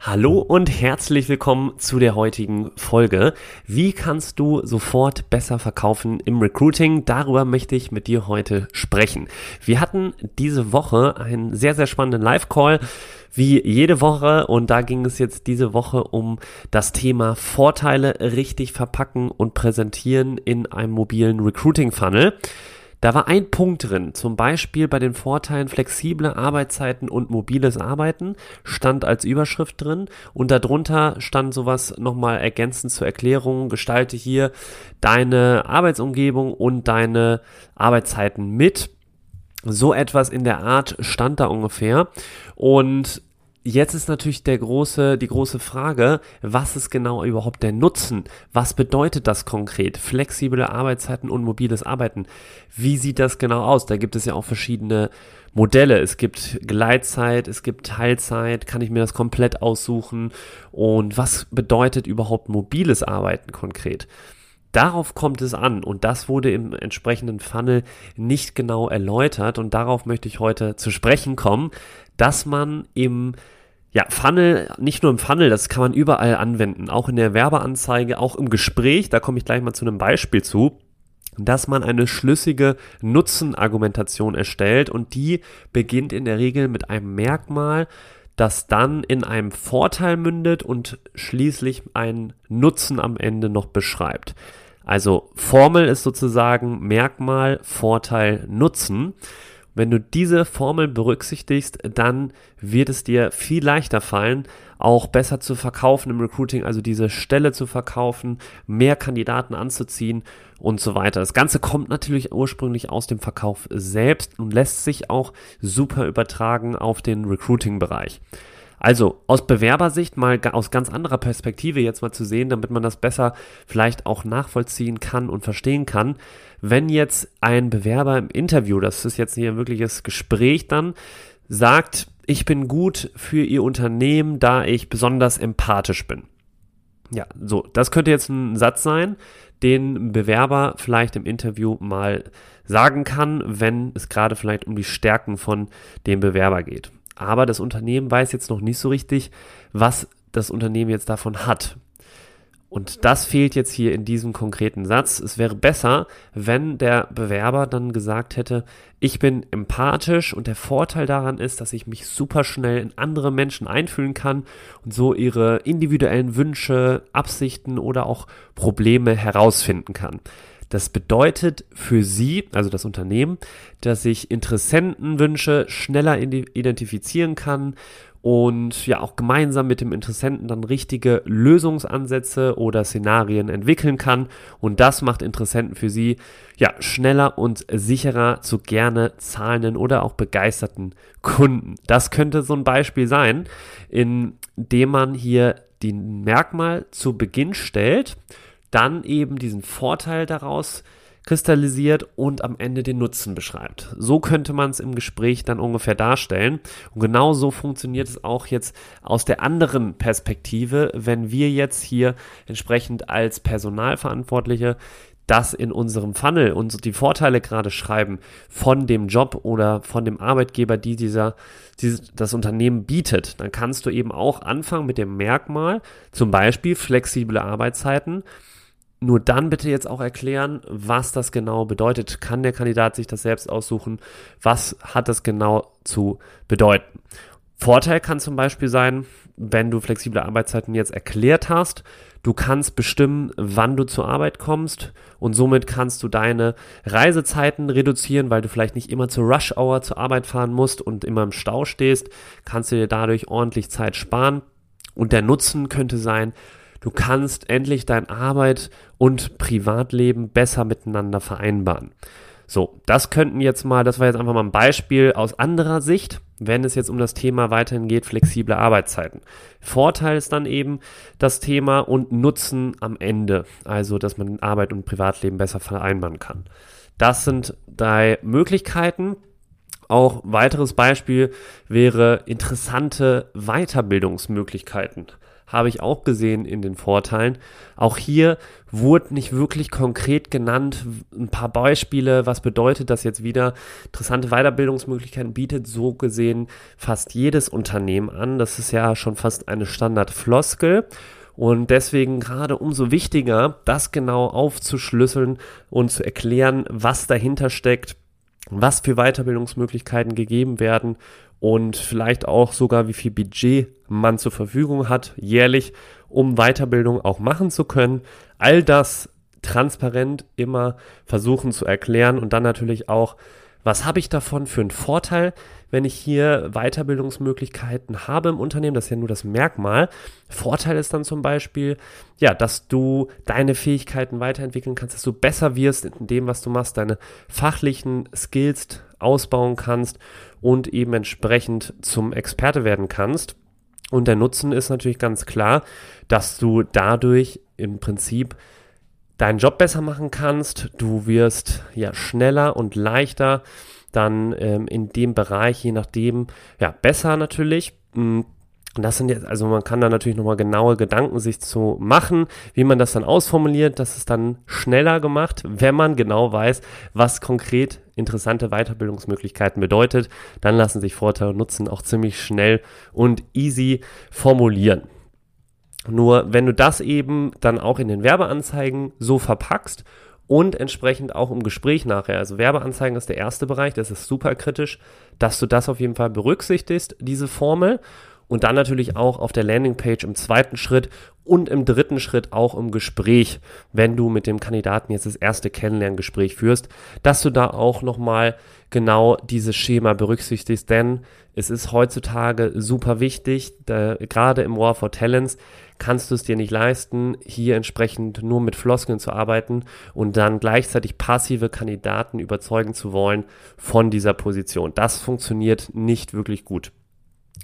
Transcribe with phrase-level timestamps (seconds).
[0.00, 3.34] Hallo und herzlich willkommen zu der heutigen Folge.
[3.66, 7.04] Wie kannst du sofort besser verkaufen im Recruiting?
[7.04, 9.26] Darüber möchte ich mit dir heute sprechen.
[9.64, 12.78] Wir hatten diese Woche einen sehr, sehr spannenden Live-Call
[13.34, 16.38] wie jede Woche und da ging es jetzt diese Woche um
[16.70, 22.34] das Thema Vorteile richtig verpacken und präsentieren in einem mobilen Recruiting-Funnel.
[23.00, 28.34] Da war ein Punkt drin, zum Beispiel bei den Vorteilen flexible Arbeitszeiten und mobiles Arbeiten,
[28.64, 34.50] stand als Überschrift drin und darunter stand sowas nochmal ergänzend zur Erklärung, gestalte hier
[35.00, 37.40] deine Arbeitsumgebung und deine
[37.76, 38.90] Arbeitszeiten mit.
[39.64, 42.08] So etwas in der Art stand da ungefähr
[42.54, 43.22] und
[43.70, 48.24] Jetzt ist natürlich der große, die große Frage, was ist genau überhaupt der Nutzen?
[48.50, 49.98] Was bedeutet das konkret?
[49.98, 52.24] Flexible Arbeitszeiten und mobiles Arbeiten.
[52.74, 53.84] Wie sieht das genau aus?
[53.84, 55.10] Da gibt es ja auch verschiedene
[55.52, 55.98] Modelle.
[55.98, 60.32] Es gibt Gleitzeit, es gibt Teilzeit, kann ich mir das komplett aussuchen?
[60.72, 64.08] Und was bedeutet überhaupt mobiles Arbeiten konkret?
[64.72, 67.82] Darauf kommt es an und das wurde im entsprechenden Funnel
[68.16, 71.70] nicht genau erläutert und darauf möchte ich heute zu sprechen kommen,
[72.16, 73.34] dass man im
[73.98, 78.20] ja, Funnel, nicht nur im Funnel, das kann man überall anwenden, auch in der Werbeanzeige,
[78.20, 80.78] auch im Gespräch, da komme ich gleich mal zu einem Beispiel zu,
[81.36, 85.40] dass man eine schlüssige Nutzenargumentation erstellt und die
[85.72, 87.88] beginnt in der Regel mit einem Merkmal,
[88.36, 94.36] das dann in einem Vorteil mündet und schließlich einen Nutzen am Ende noch beschreibt.
[94.84, 99.14] Also Formel ist sozusagen Merkmal, Vorteil, Nutzen.
[99.74, 104.44] Wenn du diese Formel berücksichtigst, dann wird es dir viel leichter fallen,
[104.78, 110.22] auch besser zu verkaufen im Recruiting, also diese Stelle zu verkaufen, mehr Kandidaten anzuziehen
[110.58, 111.20] und so weiter.
[111.20, 116.76] Das Ganze kommt natürlich ursprünglich aus dem Verkauf selbst und lässt sich auch super übertragen
[116.76, 118.20] auf den Recruiting-Bereich.
[118.80, 122.96] Also aus Bewerbersicht mal aus ganz anderer Perspektive jetzt mal zu sehen, damit man das
[122.96, 123.34] besser
[123.66, 126.16] vielleicht auch nachvollziehen kann und verstehen kann.
[126.60, 130.94] Wenn jetzt ein Bewerber im Interview, das ist jetzt hier ein wirkliches Gespräch dann,
[131.48, 136.24] sagt, ich bin gut für Ihr Unternehmen, da ich besonders empathisch bin.
[137.10, 139.16] Ja, so, das könnte jetzt ein Satz sein,
[139.62, 142.24] den Bewerber vielleicht im Interview mal
[142.64, 145.68] sagen kann, wenn es gerade vielleicht um die Stärken von
[146.06, 149.30] dem Bewerber geht aber das Unternehmen weiß jetzt noch nicht so richtig,
[149.72, 151.76] was das Unternehmen jetzt davon hat.
[152.70, 155.20] Und das fehlt jetzt hier in diesem konkreten Satz.
[155.20, 158.64] Es wäre besser, wenn der Bewerber dann gesagt hätte,
[159.00, 163.32] ich bin empathisch und der Vorteil daran ist, dass ich mich super schnell in andere
[163.32, 164.44] Menschen einfühlen kann
[164.84, 170.20] und so ihre individuellen Wünsche, Absichten oder auch Probleme herausfinden kann.
[170.68, 173.38] Das bedeutet für Sie, also das Unternehmen,
[173.80, 177.74] dass ich Interessentenwünsche schneller identifizieren kann
[178.20, 184.28] und ja auch gemeinsam mit dem Interessenten dann richtige Lösungsansätze oder Szenarien entwickeln kann
[184.60, 186.16] und das macht Interessenten für sie
[186.56, 191.76] ja schneller und sicherer zu gerne zahlenden oder auch begeisterten Kunden.
[191.86, 193.44] Das könnte so ein Beispiel sein,
[193.88, 198.16] in dem man hier den Merkmal zu Beginn stellt
[198.70, 200.82] dann eben diesen Vorteil daraus
[201.28, 203.94] kristallisiert und am Ende den Nutzen beschreibt.
[203.98, 206.58] So könnte man es im Gespräch dann ungefähr darstellen.
[206.94, 212.14] Und genau so funktioniert es auch jetzt aus der anderen Perspektive, wenn wir jetzt hier
[212.46, 214.78] entsprechend als Personalverantwortliche
[215.28, 218.18] das in unserem Funnel und die Vorteile gerade schreiben
[218.48, 221.36] von dem Job oder von dem Arbeitgeber, die dieser,
[221.80, 226.74] dieses, das Unternehmen bietet, dann kannst du eben auch anfangen mit dem Merkmal, zum Beispiel
[226.74, 228.24] flexible Arbeitszeiten,
[229.00, 232.20] nur dann bitte jetzt auch erklären, was das genau bedeutet.
[232.20, 234.00] Kann der Kandidat sich das selbst aussuchen?
[234.42, 236.18] Was hat das genau zu
[236.48, 237.00] bedeuten?
[237.56, 239.06] Vorteil kann zum Beispiel sein,
[239.36, 241.84] wenn du flexible Arbeitszeiten jetzt erklärt hast,
[242.22, 248.30] du kannst bestimmen, wann du zur Arbeit kommst und somit kannst du deine Reisezeiten reduzieren,
[248.30, 251.32] weil du vielleicht nicht immer zur Rush Hour zur Arbeit fahren musst und immer im
[251.32, 252.10] Stau stehst,
[252.44, 254.42] kannst du dir dadurch ordentlich Zeit sparen.
[254.94, 256.32] Und der Nutzen könnte sein,
[256.80, 261.92] Du kannst endlich dein Arbeit und Privatleben besser miteinander vereinbaren.
[262.46, 266.22] So, das könnten jetzt mal, das war jetzt einfach mal ein Beispiel aus anderer Sicht,
[266.38, 269.20] wenn es jetzt um das Thema weiterhin geht, flexible Arbeitszeiten.
[269.60, 270.80] Vorteil ist dann eben
[271.18, 276.44] das Thema und Nutzen am Ende, also dass man Arbeit und Privatleben besser vereinbaren kann.
[276.96, 279.16] Das sind drei Möglichkeiten.
[279.88, 281.32] Auch weiteres Beispiel
[281.68, 285.08] wäre interessante Weiterbildungsmöglichkeiten
[285.48, 287.38] habe ich auch gesehen in den Vorteilen.
[287.76, 288.38] Auch hier
[288.70, 293.54] wurde nicht wirklich konkret genannt, ein paar Beispiele, was bedeutet das jetzt wieder.
[293.86, 296.46] Interessante Weiterbildungsmöglichkeiten bietet so gesehen
[296.76, 298.38] fast jedes Unternehmen an.
[298.38, 300.86] Das ist ja schon fast eine Standardfloskel.
[301.34, 305.38] Und deswegen gerade umso wichtiger, das genau aufzuschlüsseln
[305.70, 307.96] und zu erklären, was dahinter steckt,
[308.50, 310.96] was für Weiterbildungsmöglichkeiten gegeben werden
[311.40, 315.72] und vielleicht auch sogar, wie viel Budget man zur Verfügung hat, jährlich,
[316.08, 318.02] um Weiterbildung auch machen zu können.
[318.38, 319.08] All das
[319.42, 323.16] transparent immer versuchen zu erklären und dann natürlich auch,
[323.68, 325.34] was habe ich davon für einen Vorteil,
[325.70, 328.72] wenn ich hier Weiterbildungsmöglichkeiten habe im Unternehmen?
[328.72, 329.90] Das ist ja nur das Merkmal.
[330.30, 331.76] Vorteil ist dann zum Beispiel,
[332.16, 336.48] ja, dass du deine Fähigkeiten weiterentwickeln kannst, dass du besser wirst in dem, was du
[336.48, 336.96] machst, deine
[337.28, 339.98] fachlichen Skills ausbauen kannst
[340.40, 343.36] und eben entsprechend zum Experte werden kannst.
[343.90, 345.62] Und der Nutzen ist natürlich ganz klar,
[346.08, 348.34] dass du dadurch im Prinzip
[349.18, 350.70] deinen Job besser machen kannst.
[350.78, 353.42] Du wirst ja schneller und leichter
[353.92, 356.26] dann ähm, in dem Bereich, je nachdem,
[356.60, 357.74] ja, besser natürlich.
[357.94, 362.26] Und das sind jetzt, also man kann da natürlich nochmal genaue Gedanken sich zu machen,
[362.54, 363.78] wie man das dann ausformuliert.
[363.78, 366.60] Das ist dann schneller gemacht, wenn man genau weiß,
[366.92, 370.08] was konkret interessante Weiterbildungsmöglichkeiten bedeutet.
[370.40, 372.60] Dann lassen sich Vorteile und Nutzen auch ziemlich schnell
[372.92, 373.80] und easy
[374.10, 374.82] formulieren.
[375.86, 379.84] Nur wenn du das eben dann auch in den Werbeanzeigen so verpackst
[380.26, 382.18] und entsprechend auch im Gespräch nachher.
[382.18, 384.78] Also Werbeanzeigen ist der erste Bereich, das ist super kritisch,
[385.18, 387.80] dass du das auf jeden Fall berücksichtigst, diese Formel.
[388.28, 390.90] Und dann natürlich auch auf der Landingpage im zweiten Schritt
[391.24, 393.40] und im dritten Schritt auch im Gespräch,
[393.72, 396.68] wenn du mit dem Kandidaten jetzt das erste Kennenlerngespräch führst,
[397.02, 398.36] dass du da auch nochmal
[398.70, 401.00] genau dieses Schema berücksichtigst, denn
[401.34, 405.36] es ist heutzutage super wichtig, da, gerade im War for Talents
[405.78, 409.64] kannst du es dir nicht leisten, hier entsprechend nur mit Floskeln zu arbeiten
[409.94, 413.24] und dann gleichzeitig passive Kandidaten überzeugen zu wollen
[413.56, 414.72] von dieser Position.
[414.74, 416.72] Das funktioniert nicht wirklich gut.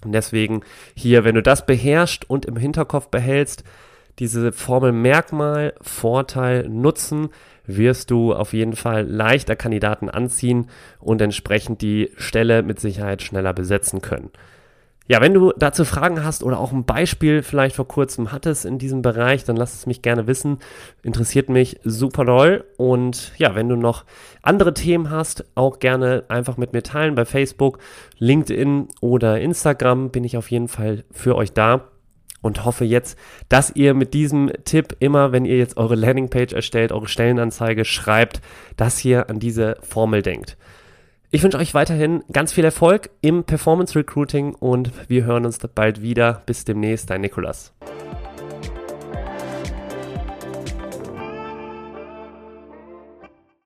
[0.05, 0.63] Und deswegen
[0.95, 3.65] hier, wenn du das beherrschst und im Hinterkopf behältst,
[4.19, 7.31] diese Formel Merkmal, Vorteil, Nutzen,
[7.67, 10.69] wirst du auf jeden Fall leichter Kandidaten anziehen
[11.01, 14.31] und entsprechend die Stelle mit Sicherheit schneller besetzen können.
[15.07, 18.79] Ja, wenn du dazu Fragen hast oder auch ein Beispiel vielleicht vor kurzem hattest in
[18.79, 20.61] diesem Bereich, dann lass es mich gerne wissen.
[21.03, 22.65] Interessiert mich super doll.
[22.79, 24.07] Und ja, wenn du noch
[24.41, 27.81] andere Themen hast, auch gerne einfach mit mir teilen bei Facebook,
[28.19, 31.91] LinkedIn oder Instagram bin ich auf jeden Fall für euch da
[32.41, 33.19] und hoffe jetzt,
[33.51, 38.41] dass ihr mit diesem Tipp immer, wenn ihr jetzt eure Landingpage erstellt, eure Stellenanzeige schreibt,
[38.79, 40.57] dass ihr an diese Formel denkt.
[41.35, 46.01] Ich wünsche euch weiterhin ganz viel Erfolg im Performance Recruiting und wir hören uns bald
[46.01, 46.43] wieder.
[46.47, 47.75] Bis demnächst, dein Nikolas.